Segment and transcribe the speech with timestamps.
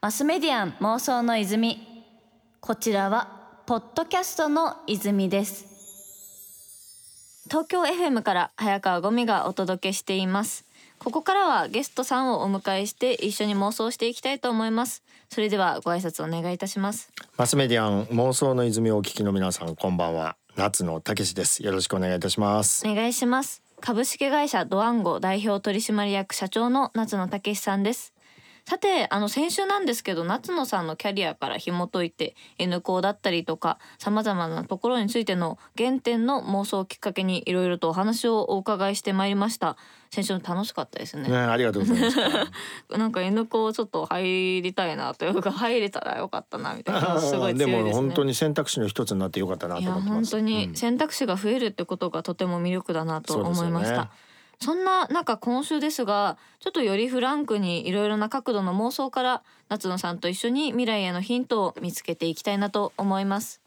[0.00, 1.78] マスメディアン妄想の泉。
[2.60, 5.66] こちらはポッドキャストの泉です。
[7.48, 10.64] 東京 FM から早川ゴミがお届けしています。
[10.98, 15.02] ここからはゲストさんをお迎えして一緒に妄想していきたいと思います。
[15.28, 17.10] それではご挨拶お願いいたします。
[17.36, 20.36] マスメディアン妄想の泉をお聞きの皆さんこんばんは。
[20.56, 21.62] 夏野武です。
[21.62, 22.86] よろしくお願いいたします。
[22.88, 23.62] お願いします。
[23.80, 28.12] 株式会社ドワンゴ代表取締役社長の夏野武さんです
[28.70, 39.76] さてあの先週なんですけど夏野さんのキャリアから紐解いて N 校だったりとかさまざまなところについての原点の妄想をきっかけにいろいろとお話をお伺いしてまいりました。
[40.12, 41.28] 先週楽しかったですね。
[41.28, 42.18] ねありがとうございます。
[42.96, 47.76] なんか N 校ちょっと入りたいなというか入れたらよかったなみたいなすごい強いですね。
[47.76, 54.12] でも本当に選択肢の一つになってよかったなと思ってます本当に選択肢が増えるってことがとても魅力だなと思いました、
[54.62, 63.60] そんな中今週ですがちょっとよりフランクにいろいろな角度の妄想から夏野さんと一緒に未来へのヒントを見つけていきたいなと思います。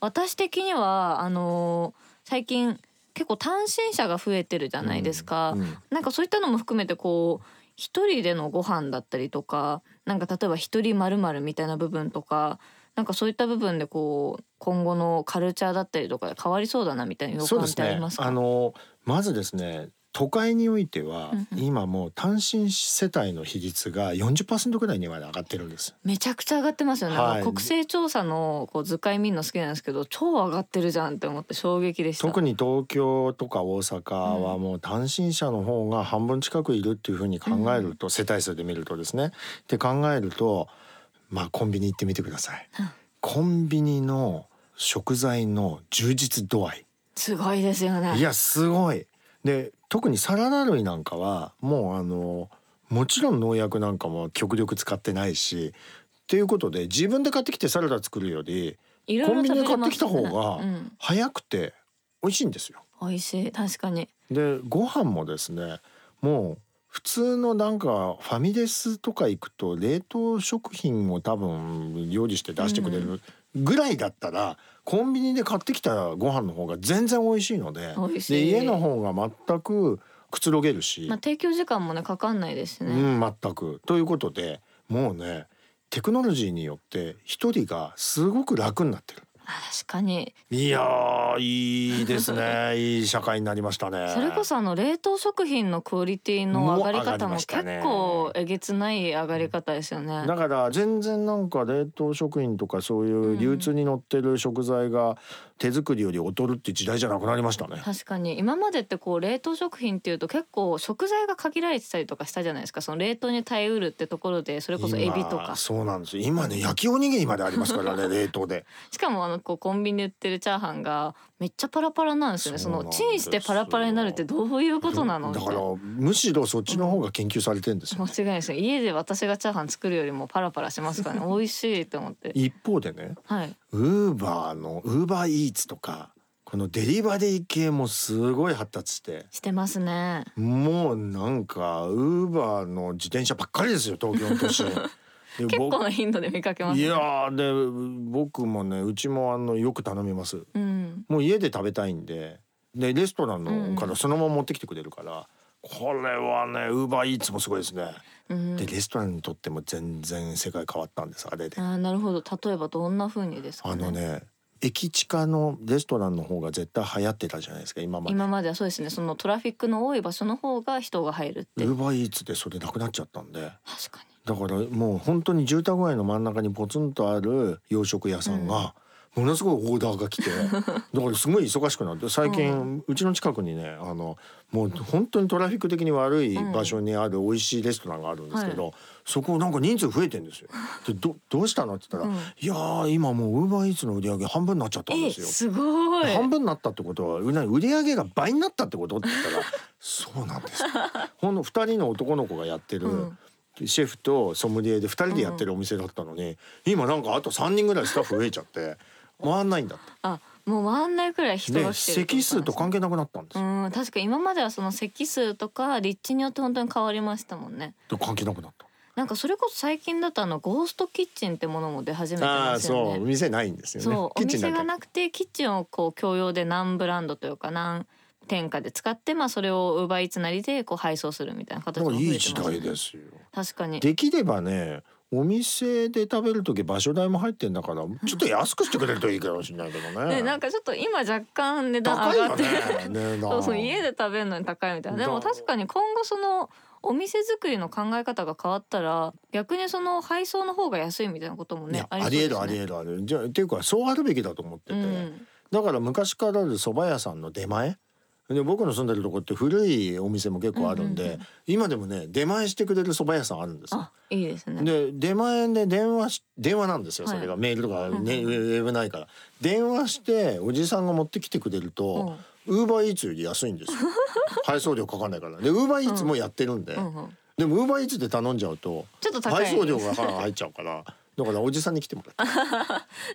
[0.00, 2.80] 私的にはあのー最近
[3.12, 5.76] 結構単身者が増えてるじゃないですか、うんうん。
[5.90, 12.58] なんかそういったのも含めてこう一人でのご飯だったりとかなんか例えば一人まるまるみたいな部分とか
[12.94, 18.24] なんかそういった部分でこう今後のカルチャーだったりとかで変わりそうだなみたいな予感ってありますか？
[18.24, 18.72] あの
[19.04, 21.58] まずですね都会においてはうんうん。
[21.58, 25.94] 今もう単身世帯の比率が40%ぐらいにまで上がってるんです。
[26.04, 27.42] めちゃくちゃ上がってますよね、はい。
[27.42, 32.26] 国勢調査のこう図解見るの好きなんですけど超上がってるじゃんって思って衝撃でした。
[32.28, 39.26] 特に東京とか大阪はもう単身者の方が半分近くいるっていうふうに考えると、世帯数で見るとですね。
[39.26, 39.30] っ
[39.66, 40.68] て考えると
[41.28, 42.88] まあコンビニ行ってみてください、うん。
[43.20, 49.06] コンビニの食材の充実度合いすごいですよねいやすごい
[49.44, 52.50] で特にサラダ類なんかはもうあの
[52.88, 58.76] もちろん農薬なんかも極力使ってないしっていうことで自分で買ってきてサラダ作るより
[59.24, 61.74] コンビニで買ってきた方がうん、早くて
[62.24, 62.80] 美味しいんですよ。
[63.00, 63.52] 美味しい。
[63.52, 64.08] 確かに。
[64.32, 65.78] でご飯もですね
[66.20, 73.20] もう普通のなんかファミレスとか行くと冷凍食品を多分料理して出してくれる
[73.54, 77.94] ぐらいだったら、コンビニで買ってきたご飯の方が全然美味しいので
[78.28, 79.12] で家の方が
[79.46, 79.98] 全く
[80.30, 83.80] くつろげるし、まあ提供時間もねかかんないですしね、うん全く。
[83.86, 85.46] ということでもうね
[85.90, 89.22] テクノロジーによって一人がすごく楽になってる。
[89.46, 94.10] 確かにいやーいいですね いい社会になりましたね。
[94.14, 100.24] それこそあの冷凍食品のクオリティの上がり方も結ね構えげつない上がり方ですよね。
[100.26, 105.16] だから全然なんか冷凍食品とかそういう流通に乗ってる食材が
[105.58, 107.80] 手作りより劣るって時代じゃなくなりましたね。
[107.84, 118.64] 確かに今までってこう冷凍食品っていうと結構食材が限られてたりとかしたじゃないですかその冷凍に耐えうるってところでそれこそエビとか今そうなんですよ今ね焼きおにぎりまでありますからね冷凍で。
[118.90, 122.58] しかもあのこうコンビニで売ってるチャーハンがめっちゃパラパラなんですよね。
[122.58, 125.32] そのチンしてパラパラになるってどういうことなの？
[125.32, 128.04] だからむしろそっちの方が研究されてるんですよ。
[128.04, 128.52] 間違いないです。
[128.52, 131.26] ね家で私がチャーハン作るよりもパラパラしますからね。
[131.28, 132.32] 美味しいと思って。
[132.34, 133.56] 一方でねはい。
[133.72, 136.10] ウーバーのウーバーイーツとか
[136.44, 139.26] このデリバリー系もすごい発達して。
[139.30, 140.24] してますね。
[140.36, 144.66] もうなんかウーバーの自転車ばっかりですよ東京の都心。
[145.38, 146.84] で結僕構な頻度で見かけますね。
[146.84, 150.44] いやーで僕もねうちもあのよく頼みます。
[150.54, 151.04] うん。
[151.08, 152.40] もう家で食べたいんで
[152.74, 155.28] でレストランうんのからそのまま持ってきてくれるから、
[155.62, 157.88] これはねウーバーイーツもすごいですね、
[158.28, 158.56] うん。
[158.56, 162.22] でレストランにとっても全然世界変わったんですあれで、あーなるほど。
[162.22, 163.84] 例えばどんな風にですかね？
[163.84, 164.22] あのね
[164.60, 168.12] 駅近のレストランの方が絶対流行ってたじゃないですか今まで。
[168.12, 168.88] 今まではそうですね。
[168.88, 171.64] そのトラフィックの多い場所の方が人が入るって。
[171.64, 173.40] ウーバーイーツでそれなくなっちゃったんで。
[173.40, 178.74] 確かにだからもう本当に住宅街の真ん中にポツンとある洋食屋さんが、
[179.14, 184.16] ものすごいオーダーが来て だからすごい忙しくなって最近、うちの近くにねあの
[184.50, 188.72] もう本当にトラフィック的に悪い場所にある美味しいレストランがあるんですけど、
[189.04, 190.48] そこなんか人数増えてんですよ。
[190.86, 191.74] でどどうしたの？
[191.74, 192.20] って言ったら、うん。
[192.20, 195.26] いやー今もうウーバーイーツの売り上げ半分になっちゃったんですよ。
[195.26, 196.14] えすごい。
[196.14, 199.42] 半分になったってことはうな売り上げが倍になったってことって言ったら
[199.78, 200.68] そうなんですよ。
[201.18, 203.18] ほんの二人の男の子がやってる、うん
[203.64, 206.36] シェフとソムリエで2人でやってるお店だったのに、
[206.66, 208.76] 今なんかあと3人ぐらいスタッフ増えちゃって
[209.22, 213.44] 回んないんだっあもう回んないくらい人が来て席数と関係なくなったんですよ。
[213.44, 218.66] うん確かに今まではその席数とか立地によって本当に変わりましたもんねと関係なくなった。
[218.94, 223.84] なんかそれこそ最近だとあのゴーストキッチンってものも出始めてああますよねそう店ないんですよね。
[223.84, 227.86] そうお店がなくてキッチンをこう共用で何ブランドというか何
[228.24, 232.28] 天下で使ってまあそれを奪いつなりでこう配送するみたいな形だからも増えてます。
[232.28, 233.02] いい時代ですよ。
[233.32, 233.80] 確かに。
[233.80, 240.06] できればねお店で食べる時場所代も入ってんだから ちょっと安くしてくれるといいかもしれないけどね。
[240.16, 242.42] ねなんかちょっと今若干値段上がって
[242.88, 244.98] ねね そうそう家で食べるのに高いみたいな。
[244.98, 246.50] でもだ確かに今後その
[246.82, 253.04] お店作りの考え方が変わったら逆にその配送の方が安いみたいなこともねありえるありえるありえる。
[253.04, 255.26] じゃあっていうかそうあるべきだと思ってて、うん。
[255.50, 257.78] だから昔からある蕎麦屋さんの出前
[258.28, 261.26] で僕の住んでるとこって古いお店も結構あるんで、うんうんうん。
[261.46, 263.80] 今でもね出前してくれる蕎麦屋さんあるんですよ。
[263.80, 264.62] あいいですね。
[264.62, 267.16] で出前で電話し電話なんですよはい。
[267.16, 269.08] それが、メールとか、ねうんうんウェブないから。
[269.42, 272.16] 電話しておじさんが持ってきてくれると
[272.46, 273.78] ウーバーイーツより安いんですよ。
[274.44, 275.36] 配送料かかんないから。
[275.38, 277.18] でウーバーイーツもやってるんで、うんうん。
[277.36, 279.44] でもウーバーイーツで頼んじゃうとちょっと高い。
[279.44, 280.82] 配送料が入っちゃうから
[281.16, 282.34] だからおじさんに来てもらって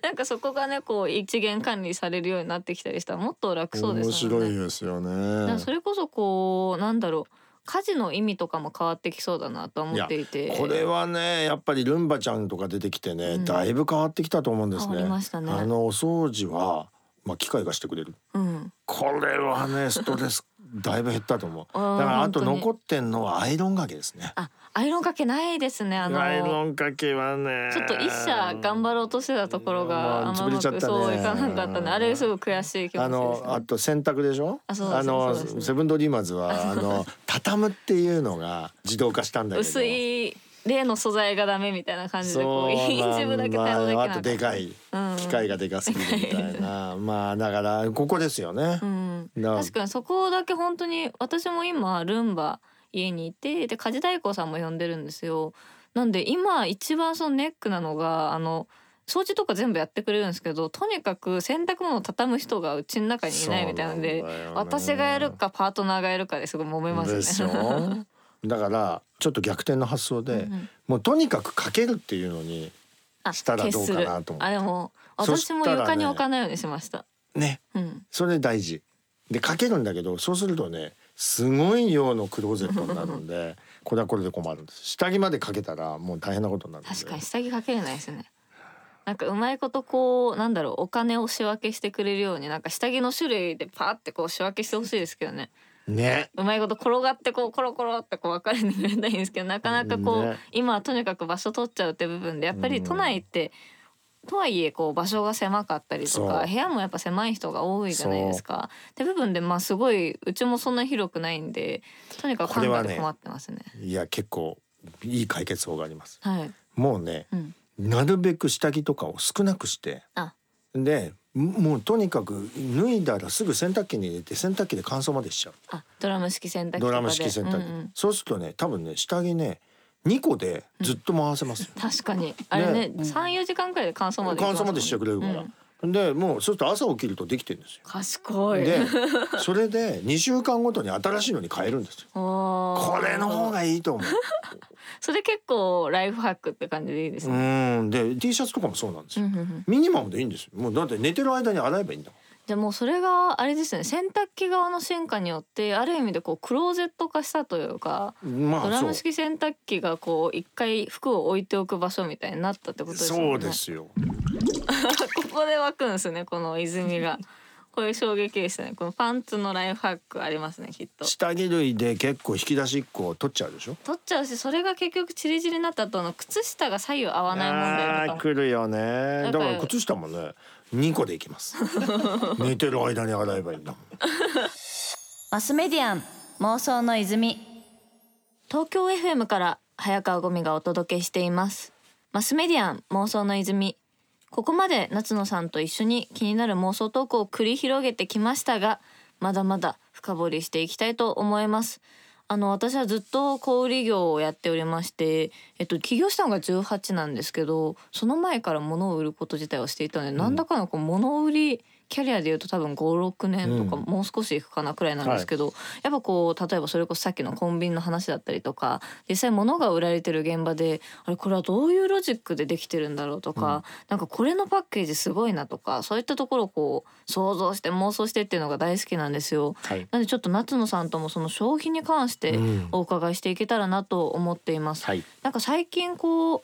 [0.02, 4.48] なんかそこがねこう一元管理されるようになってきたりしたらもっと楽そうです面もんね。
[4.48, 5.58] 白いですよね。
[5.58, 7.34] それこそこうなんだろう
[7.66, 10.56] 家事の意味とかも変わってきそうだなと思っていて。
[10.58, 13.44] これはねやっぱりルンバちゃんとか出てきてね、うん。
[13.44, 14.98] だいぶ変わってきたと思うんですね。
[14.98, 15.52] りましたね。
[15.52, 16.88] あのお掃除は
[17.24, 18.14] まあ機械がしてくれる。
[18.34, 18.72] うん。
[18.86, 20.44] これはねストレス
[20.74, 21.66] だいぶ減ったと思う。
[21.66, 24.32] だからあと残ってんのはアイロンがけですね。
[24.36, 27.70] あアイロンかけないですねあのアイロンかけはね。
[27.72, 30.80] ちょっと一社頑張ろうとしてたところがあんまうままあ潰れちゃったね。
[30.80, 31.90] くそういかなかったね。
[31.90, 33.46] あれすごい悔しい気持あちですね。
[33.48, 34.60] のあと洗濯でしょ？
[34.68, 39.68] あそうですのセブンドリーマーズはあの畳むっていうのが自動化したんだけど。
[39.68, 45.16] 薄い例の素材がダメみたいな感じでこうそう一部だけ対応できなかったあとでかいうん。
[45.16, 46.96] 機械がでかすぎるみたいな。
[47.00, 48.78] まあだからここですよね。
[48.82, 48.84] う。
[48.86, 52.60] ん、だ確かにそこだけ本当に私も今ルンバ
[52.92, 55.52] 家にいてで家事代行さんも呼んでるんですよ。
[55.94, 58.68] なんで今一番そのネックなのがあの
[59.06, 64.28] 掃除とか全部やってくれるんですけどとにかく洗濯物を畳む人がうちの中にいないみたいなんでね。
[64.54, 68.06] 私がやるかパートナーがやるかですごい揉めますね。
[68.44, 70.68] だからちょっと逆転の発想で、うんうん。
[70.86, 72.70] もうとにかくかけるっていうのに
[73.24, 74.44] あしたらどうかなと思う消する。
[74.46, 77.04] あでも私も床に置かないようにしました。
[77.34, 77.60] ね。
[77.74, 78.82] うん、それ大事
[79.30, 84.84] でかけるんだけどそうするとねすごい量のクローゼットになるんでこれはこれで困るんです。
[84.84, 86.94] 下着までかけたらもう大変なことになるんで。
[86.94, 88.24] 確かに下着かけれないですね。
[89.04, 95.50] なんかうまいことこうなんだろうお金を仕分けしてくれるようになんか下着の種類でパーってこう仕分けしてほしいですけどね。
[95.86, 96.30] ね。
[96.36, 100.36] うまいこと転がってこうコロコロってこう分かれてくれたいんですけどなかなかこう、ね。
[100.52, 103.52] 今はとにかく場所取っちゃうって部分でやっぱり都内って、
[104.30, 108.70] とはいえこう場所が狭かったりとか部屋もやっぱ狭い人が多いじゃないですか。
[108.92, 111.82] って部分でまあすごいうちもそんな広くないんで
[112.20, 113.58] とにかく考えて困ってますね。
[113.82, 114.56] いや結構
[115.02, 116.52] いい解決法がありますはい。
[116.76, 117.54] もうねうん。
[117.76, 120.32] なるべく下着とかを少なくしてあ、
[120.74, 126.80] でもうとにかく脱いだらすぐ洗濯機に入れて洗濯機で乾燥までしちゃうあ、ドラム式洗濯機。
[126.80, 129.60] ドラム式洗濯機、うんうんそうするとね多分ね下着ね
[130.06, 132.34] 2個でずっと回せますよ、確かに。
[132.48, 135.44] あれね三四時間くらいで乾燥まで乾燥までしてくれるから、
[135.82, 137.80] でもうそうすると朝起きるとできてるんですよ。
[137.84, 138.64] 賢い。
[138.64, 138.80] で
[139.38, 142.08] それで2週間ごとに新しいのに変えるんですよ。
[142.14, 144.08] これの方がいいと思う。
[145.00, 147.80] それ結構ライフハックって感じでいいですうね。
[147.80, 147.90] ん。
[147.90, 149.26] で T シャツとかもそうなんですよ、
[149.66, 150.50] ミニマムでいいんですよ。
[150.54, 152.20] もうだって寝てる間に洗えばいいんだもん
[152.50, 163.30] でもそれがあれですね洗濯機側の進化によってある意味でこうクローゼット化したというかまあドラム式洗濯機がこう一回服を置いておく場所みたいになったってことですよね。
[163.30, 163.86] そうですよ
[165.14, 167.18] ここで湧くんですねこの泉が。
[167.72, 168.72] こういう衝撃でしたね。
[168.74, 171.04] このパンツのライフハックありますねきっと。
[171.04, 173.76] 下着類で結構引き出し1個取っちゃうでしょ？
[173.84, 180.32] 取っちゃうしそれが結局チリチリになった後の靴下が左右合わない問題とあか来るよねだから靴下もね
[180.74, 181.56] 2個でいきます。
[182.38, 183.80] 寝てる間に洗えばいいんだもん。
[185.30, 186.04] マスメディアン
[186.40, 187.40] 妄想の泉。
[188.48, 191.72] 東京 FM から早川ゴミがお届けしています。
[192.12, 193.76] マスメディアン妄想の泉。
[194.30, 198.80] ここまで夏野さんと一緒に気になる妄想トークを繰り広げてきましたが
[199.18, 201.80] まだまだ深掘りしていきたいと思います
[202.32, 213.82] あの私はずっと小売業をやっておりまして、えっと、起業したのが18なんですけどその前から物を売ること自体をしていたので、なんだかのこう物売りキャリアでいうと多分56年とか、うん。
[213.82, 229.54] もう少しいくかなくらいなんですけど、やっぱこう例えばそれこそさっきのコンビニの話だったりとか実際物が売られてる現場であれこれはどういうロジックでできてるんだろうとか、なんかこれのパッケージすごいなとかそういったところをこう想像して妄想してっていうのが大好きなんですよ。
[229.56, 229.80] はい。
[229.90, 232.68] なのでちょっと夏野さんともその消費に関してうん。
[232.72, 234.84] お伺いしていけたらなと思っています。
[234.84, 235.02] はい。
[235.22, 236.42] なんか最近こう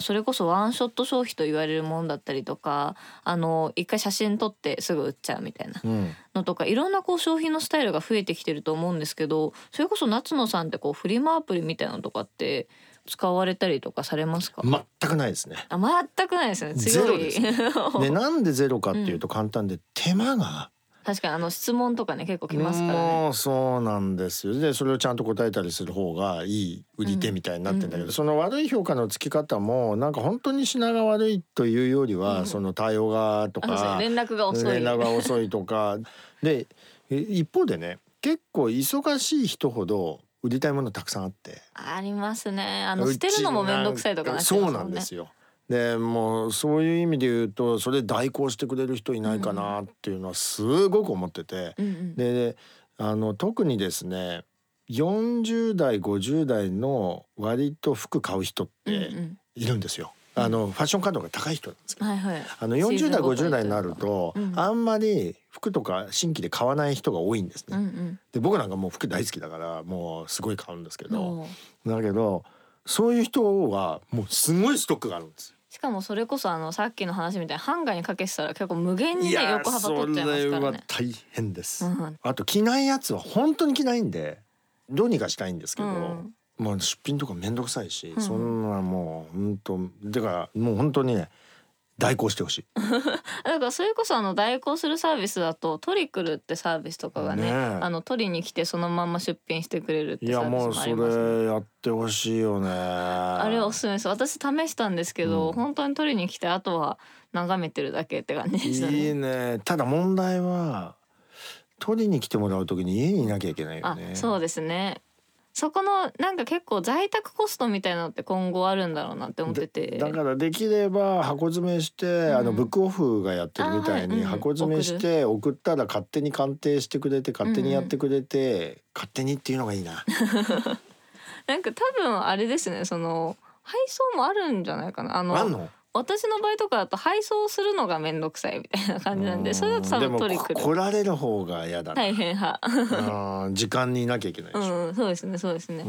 [0.00, 6.10] それこそワンショット消費と言われるものだったりとかあの一回写真撮ってすぐ売っちゃうみたいなうん。
[6.34, 12.68] のとかいろんなこう消費のスタイルが増えてきてると思うんですけどそれこそ夏野さんってこうフリマアプリみたいなのとかって
[13.06, 15.56] 使われたりとかされますか、全くないですね。
[15.68, 15.78] あ
[16.16, 16.74] 全くないですね。
[16.74, 17.30] 強い。
[17.30, 17.52] ゼ
[18.00, 20.70] で なんでゼロかっていうと簡単で手間が
[21.04, 22.98] 確かにあの質問とかね結構来ますからね。
[22.98, 24.54] もうそうなんですよ。
[24.54, 32.46] でそれをちゃんと答えたりする方がいい売り手みたいになってんだけど、うんその悪い評価のつき方もなんか本当に品が悪いというよりは、うん。
[32.46, 34.04] その対応がとかね。
[34.08, 34.72] 連絡が遅い。
[34.72, 35.98] 連絡が遅いとか。
[36.42, 36.66] で
[37.10, 41.60] え一方でね結構忙しい人ほど売りたいものたくさんあって。
[41.74, 42.84] ありますね。
[42.84, 45.28] あのう捨てるのも面倒くさいとかなっちゃそうなんんですよ。
[45.68, 52.14] でもうそういう意味で言うとそれ代行してくれる人いないかなっていうのはすごく思ってて、うんうん。
[52.16, 52.56] で
[52.98, 54.44] あの特にですね
[54.90, 59.38] 40代50代の割と服買う人っうんうてん。
[59.56, 60.12] いるんですよ。
[60.36, 62.42] あのファッション感度が高い人なんですけどはいはい。
[62.58, 64.52] あの40代シーズンごと50代になると、うん。
[64.56, 67.76] あんまり服とか新規で買わない人が多いんですね。
[67.76, 68.18] うんうん。
[68.32, 71.46] で僕なんかもう服大好きだからもうすごい買うんですけど、
[71.86, 72.44] だけど
[72.84, 75.53] そういう人はもうすごいストックがあるんですよ。
[75.74, 80.84] しかもそれこそあのさっきの話みたいにハンガーにかけてたら結構無限にね横幅取っちゃいますからね。
[80.86, 81.84] 大変です。
[81.84, 84.38] うんあと着ないやつは本当に着ないんで
[84.88, 91.28] どうにかしたいんですけど、うんまあ出品とかめんどくさいし、うんそんなもう本当だからもう本当にね
[91.98, 92.66] 代行してほしい。
[93.44, 101.42] だからそれこそあの代行するサービスだとトリクルってサービスとかがねねえあの取りに来てそのまんま出品してくれるっていやサービスももうそあります、ね。
[101.42, 102.68] れやってほしいよね。
[102.68, 106.98] ああれはおすすめです私試したんですけど、うん本当に取りに来てあとは
[107.32, 108.92] 眺めてるだけって感じでしたね。
[108.96, 109.60] いいね。
[109.64, 110.96] ただ問題は
[111.78, 114.14] 取りに来てもらう時に家にいなきゃいけないよあね。
[114.14, 115.00] そうですね
[115.54, 119.98] そこのなんか結構在宅コストみたいなのって今後あるんだろうなって思ってて。
[119.98, 122.36] だからできれば箱詰めして、うん。
[122.38, 130.04] あのブックオフがやってるみたいに箱詰めして送ったら勝手に鑑定してくれて勝手にやってくれて、勝手にっていうのがいいな。
[131.46, 135.18] なんか多分あれですねその配送もあるんじゃないかな。
[135.18, 135.68] あの？
[135.94, 143.50] 私の場合とかだと配送するのが面倒くさいみたいな感じなんでそれだと多分取り来るこ来られる方が嫌だな、大変派。
[143.52, 144.88] 時間にいなきゃいけないでしょ。
[144.88, 145.84] うんそうですねそうですね。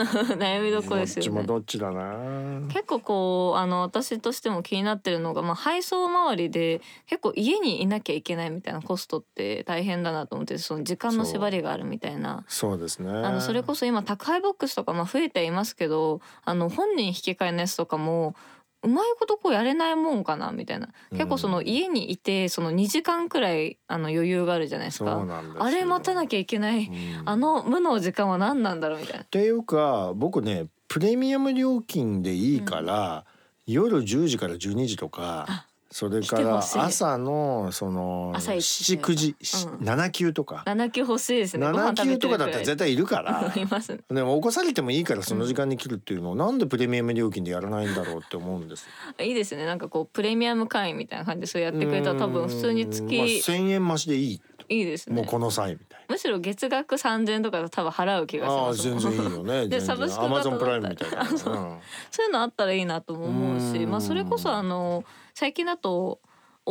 [0.00, 2.60] 悩みどころですどっちよねもどっちだな。
[2.68, 12.44] 結構こうあの私としても気になってるのが、まあ、配送周りで結構家にいなきゃいけないみたいなコストって大変だなと思ってその時間の縛りがあるみたいな。
[12.48, 13.10] そうですね。
[13.10, 18.34] あのそれこそ今宅配ボックスとかまあ増えていますけどあの本人引き換えのやつとかも
[18.82, 25.22] うまいことこうやれないもんかなみたいな結構その家にいてその2時間くらいあの余裕があるじゃないですか。
[25.58, 29.26] あれ待たなきゃいけない、うんあの無の時間は何なんだろうみたいなっ。
[29.26, 33.24] ていうか僕ねプレミアム料金でいいから、
[33.66, 39.84] 夜10時から12時とかあそれから朝のその朝一79時、うん。
[39.84, 41.66] 7級とか、7級欲しいですね。
[41.66, 43.52] ご飯7食べ級とかだったら絶対いるから。
[43.60, 43.98] いますね。
[44.08, 48.86] でも起こされてもいいからその時間に来るっていうのを、なんでプレミアム料金でやらないんだろうって思うんです
[49.20, 49.66] いいですね。
[49.66, 53.18] なんかこうプレミアム会員みたいな感じでそうやってくれたら多分普通に月、うん。
[53.18, 55.16] まあ、1,000円増しでいい、いいですね。
[55.16, 58.88] もうこの際みたいむしろ月額3000円とか多分払う気がしなああます。
[58.88, 58.98] もん。
[59.00, 59.52] 全然いいよね。
[59.62, 59.80] 全然。
[59.82, 63.90] サブスクアマゾプライムみたいな、う んそういうのあったらいいなとも思うし、うん。
[63.90, 66.20] まあそれこそあの最近だと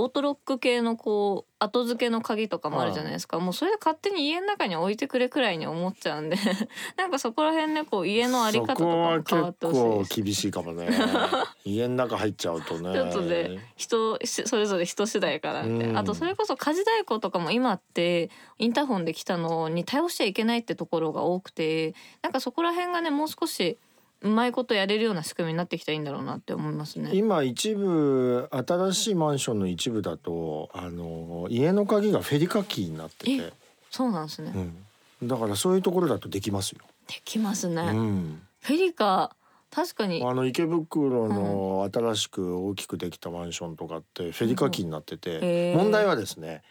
[0.01, 6.37] オートロック系のこう後付けの鍵とかもあるじゃないですか、もうそれで勝手に家の中に置いてくれくらいに思っちゃうんで。
[6.97, 10.89] なんかそこら辺ねこう家のあり方とかも変わってほしい厳しいかもね。
[11.65, 12.93] 家の中入っちゃうとね。
[12.93, 15.97] ちょっとで人しそれぞれ人次第かなみたいな、うん。
[15.97, 21.93] あとそれこそ家事代行とかも今ってインターホンで来たのに対応しちゃいけないってところが多くて。
[22.21, 23.77] なんかそこら辺がねもう少し
[24.21, 27.11] うまいことやれるような仕組みになってきたらいいんだろうなって思いますね。
[27.13, 33.53] 今一部新しいマンションの一部だとあの家の鍵がフェリカキーになってて、
[33.89, 34.51] そうなんですね。
[35.21, 36.79] うん、だからそういうところだとできますよ。
[37.07, 37.81] できますね。
[37.81, 39.35] うん、フェリカ
[39.71, 40.21] 確かに。
[40.25, 45.77] あの池袋の新しく大きくできたマンションとかってフェリカキーになってて、へー。
[45.77, 46.61] 問題はですね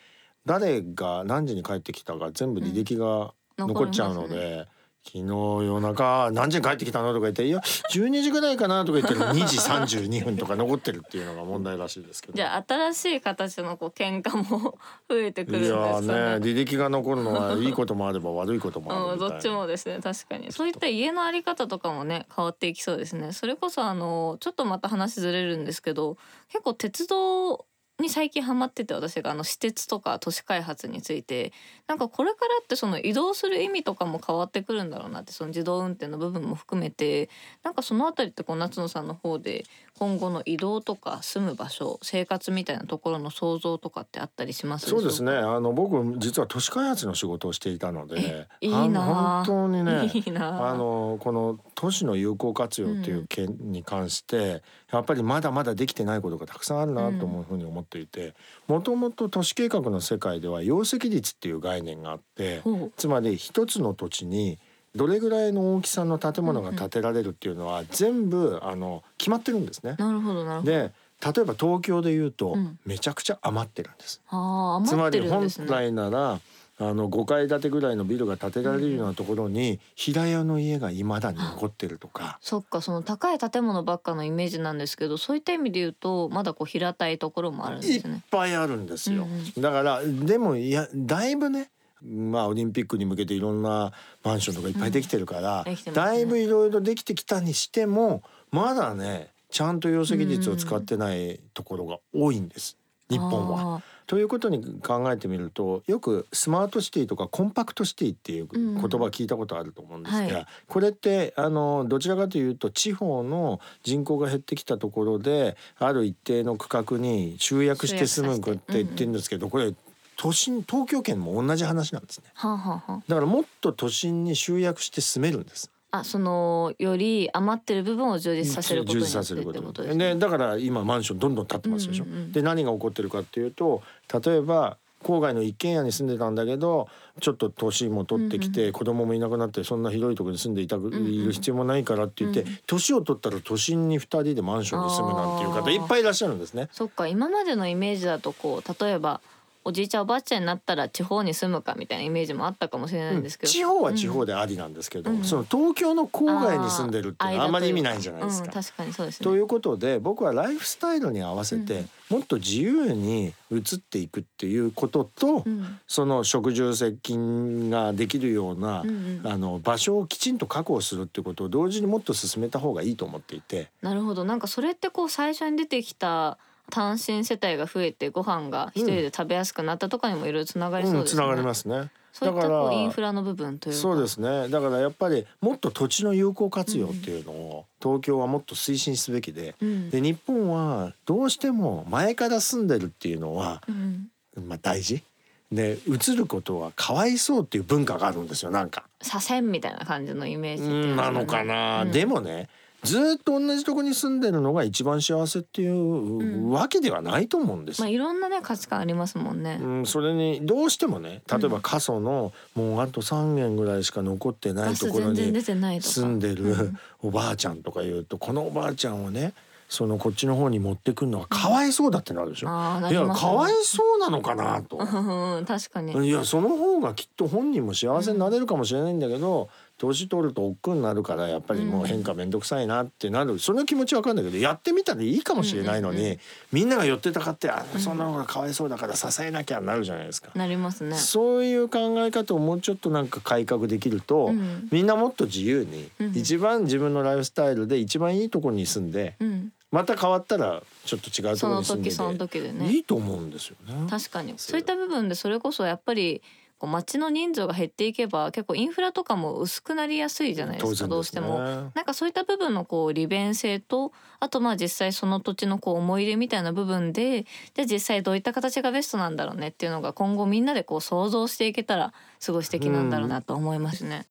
[0.45, 4.67] 誰が何時に帰ってきたか全部履歴が残っちゃうので、
[5.11, 12.35] 昨日夜中何時に帰ってきたのとか言って「いや12時ぐらいかな」とか言ってる2時32分とか残ってるっていうのが問題らしいですけど。
[12.35, 16.07] じゃあ新しい形のこう喧嘩も増えてくるんいですかやーね
[16.41, 16.47] ね。
[16.53, 19.19] 履歴が残るのはいいこともあれば悪いこともあうん、る。
[19.19, 26.19] どっちもですね確かにそういった家のあり方とかもね変わっていきそうですねそれこそあのちょっとまた話ずれるんですけど
[26.51, 27.65] 結構鉄道
[28.01, 31.53] に最近ハマってて私があの私鉄とか都市開発について
[31.89, 37.29] なんかこれからってその移動する意味とかも変わってくるんだろうなってその自動運転の部分も含めて
[37.65, 39.65] なんかそのあたりってこう夏野さんの方で
[39.99, 44.89] 今後の移動とか住む場所生活みたいなところの想像とかってあったりします？
[44.89, 45.33] そうですね。
[45.33, 54.63] あの僕実は都市開発の仕事をしていたのでいいな本当にね いいなあのこの都市の有効活用っていう件に関して、
[54.93, 58.35] やっぱりまだまだできてないことがたくさんあるなと思うふうに思っていて
[58.67, 62.61] もともと都市計画の世界では容積率っていう概念があって
[62.97, 64.59] つまり一つの土地に
[64.95, 69.95] どれぐらいの大きさの建物が建てられるっていうのは全部あの決まってるんですね。
[69.99, 70.73] なるほどなるほど。
[70.73, 70.93] で
[71.25, 74.21] 例えば東京で言うとうんめちゃくちゃ余ってるんです。
[74.29, 75.67] ああ余ってつまり本。
[75.67, 76.41] 来なら
[76.81, 82.39] あの5階建てぐらいのビルが建てられるようなところに平屋の家が未だに残ってるとか。
[82.41, 88.23] そっかその高い建物ばっかのイメージなんですけどそういった意味で言うとまだこう平たいところもあるんでいっすね。
[88.31, 91.71] ぱいあるんですよ、うんだからでもいやだいぶね
[92.03, 93.93] まあオリンピックに向けていろんな
[94.23, 102.77] マンションとかいっぱいできてるから、できてますねだいぶいろいろできてきたにしてもまだねちゃんと容積率を使ってないところが多いんです
[103.11, 103.83] 日本は。
[104.09, 119.75] あということに考えてみるとよくスマートシティとかコンパクトシティっていう言葉聞いたことあると思うんですが、はいこれってあのどちらかというと地方の人口が減ってきたところである一定の区画に集約して住むって言ってるんですけどこれ
[120.17, 122.25] 都心東京圏も同じ話なんですね。
[122.37, 125.71] ーはあはあはだからもっと都心に集約して住めるんです。
[125.91, 125.99] あ。
[125.99, 130.17] あそのより余ってる部分を充実させることによってってことでですね。
[130.17, 132.05] だから今マンションどんどん建ってますでしょ。
[132.05, 133.83] うんうんうんで何が起こってるかっていうと
[134.23, 136.89] 例えば郊外の一軒家に住んでたんだけど
[137.21, 146.69] ちょっと年も取ってきて、子供もいなくなってそんな広いところに住んでいたく、んうんいる必要もないからって言って、うん年を取ったら都心に2人でマンションに住むなんていう方いっぱいいらっしゃるんですね。
[146.73, 149.21] そっか今までのイメージだとこう例えば
[149.69, 155.25] おじいちゃんおばあちゃんになったら地方に住むかみたいなイメージもあったかもしれないんですけど、地方は地方でありなんですけど、うん。
[155.25, 158.47] その東京の郊外に住んでるっていうのはあんまり意味ないんじゃないですか。
[158.47, 159.25] うん、確かにそうですね。
[159.25, 165.79] ということで僕はライフスタイルに合わせてもっと自由に移っていくっていうことと、うん。
[165.87, 169.21] その食住接近ができるような、うんうん。
[169.31, 173.69] あの場所をきちんと確保するっていうことを同時にもっと進めた方がいいと思っていて。
[173.83, 174.25] なるほど。
[174.25, 176.39] なんかそれってこう最初に出てきた
[176.71, 181.17] 単身世帯が増えてご飯が一人で食べやすくなったとかにもいろいろつながりそううん、ですね。
[181.17, 181.91] つながりますね。
[182.13, 183.81] そういっただからこうインフラの部分というか。
[183.81, 184.49] そうですね。
[184.49, 194.09] だからやっぱりもっと土地の有効活用っていうのを東京はもっと推進すべきで、うんで日本はどうしても前から住んでるっていうのはうん
[194.47, 195.03] まあ大事。
[195.51, 198.85] で移ることはかわいそうっていう文化があるんですよなんか。
[199.01, 202.49] 左遷みたいな感じのイメージねなのかな、うんでもね
[202.85, 209.59] ずーっと同じとこに住んでるのが一番幸せっていうわけではないと思うんですよまあいろんなね価値観ありますもんね。
[209.61, 215.19] うん、それにどうしてもね例えば過疎のもうあと3軒ぐらいしか残ってないところに。
[215.19, 219.33] 住んでうるおばあちゃんとかいうとこのおばあちゃんをね
[219.69, 222.49] そのこっちの方に持ってくるのはかわいそうだってなるでしょ。
[222.49, 224.79] ああないりやかわいそうなのかなと。
[224.79, 226.09] うん確かに。
[226.09, 236.19] いやその方がきっと本人も幸せになれるかもしれないんだけど、年取ると億劫になるからやっぱりもう変化めんどくさいなってなるその気持ちわかるんだけどやってみたらいいかもしれないのに、うんうんう
[236.51, 240.31] みんなが寄ってたかってあそんなのがかわいそうだから支えなきゃなるじゃないですか。
[240.35, 240.97] なりますね。
[240.97, 249.53] そういう考え方をもうちょっとなんか改革できると、うんみんなもっと自由に、うん一番自分のライフスタイルで一番いいところに住んで、うん。
[249.71, 252.73] また変わったらちょっと違うとそのころに住んで時そのて、時でね。
[252.73, 253.87] いいと思うんですよね。
[253.91, 256.23] 確かにそうそういった部分でそれこそやっぱり
[256.59, 261.39] こう街の人数が減っていけば結構インフラとかも薄くなりやすいじゃないですかねどうしても。
[261.39, 274.07] なんかそういった部分のこう利便性とあとまあ実際その土地のこう思い出みたいな部分でじゃあ実際どういった形がベストなんだろうねっていうのが今後みんなでこう想像していけたらすごい素敵なんだろうなと思いますね。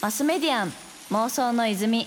[0.00, 0.72] マスメディアン
[1.10, 2.06] 妄想の泉